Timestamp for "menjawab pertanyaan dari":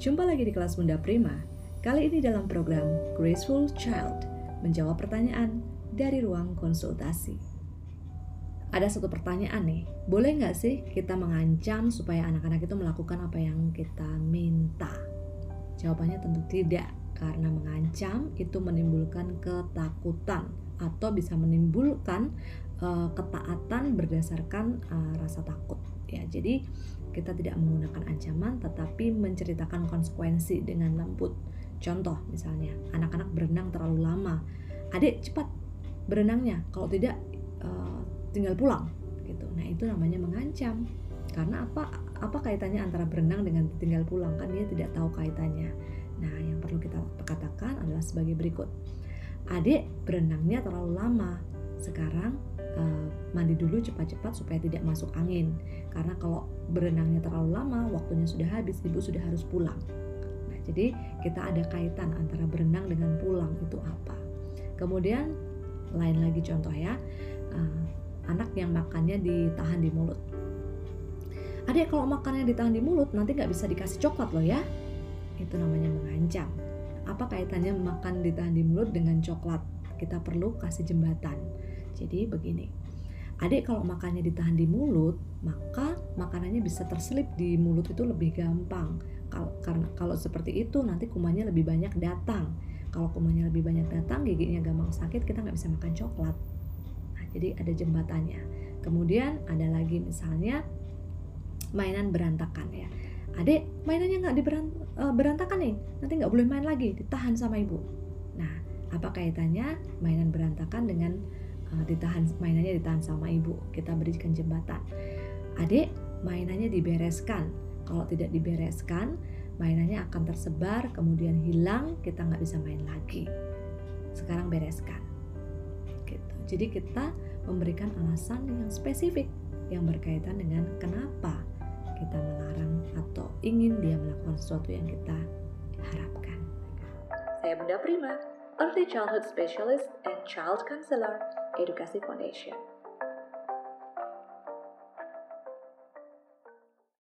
4.64-6.24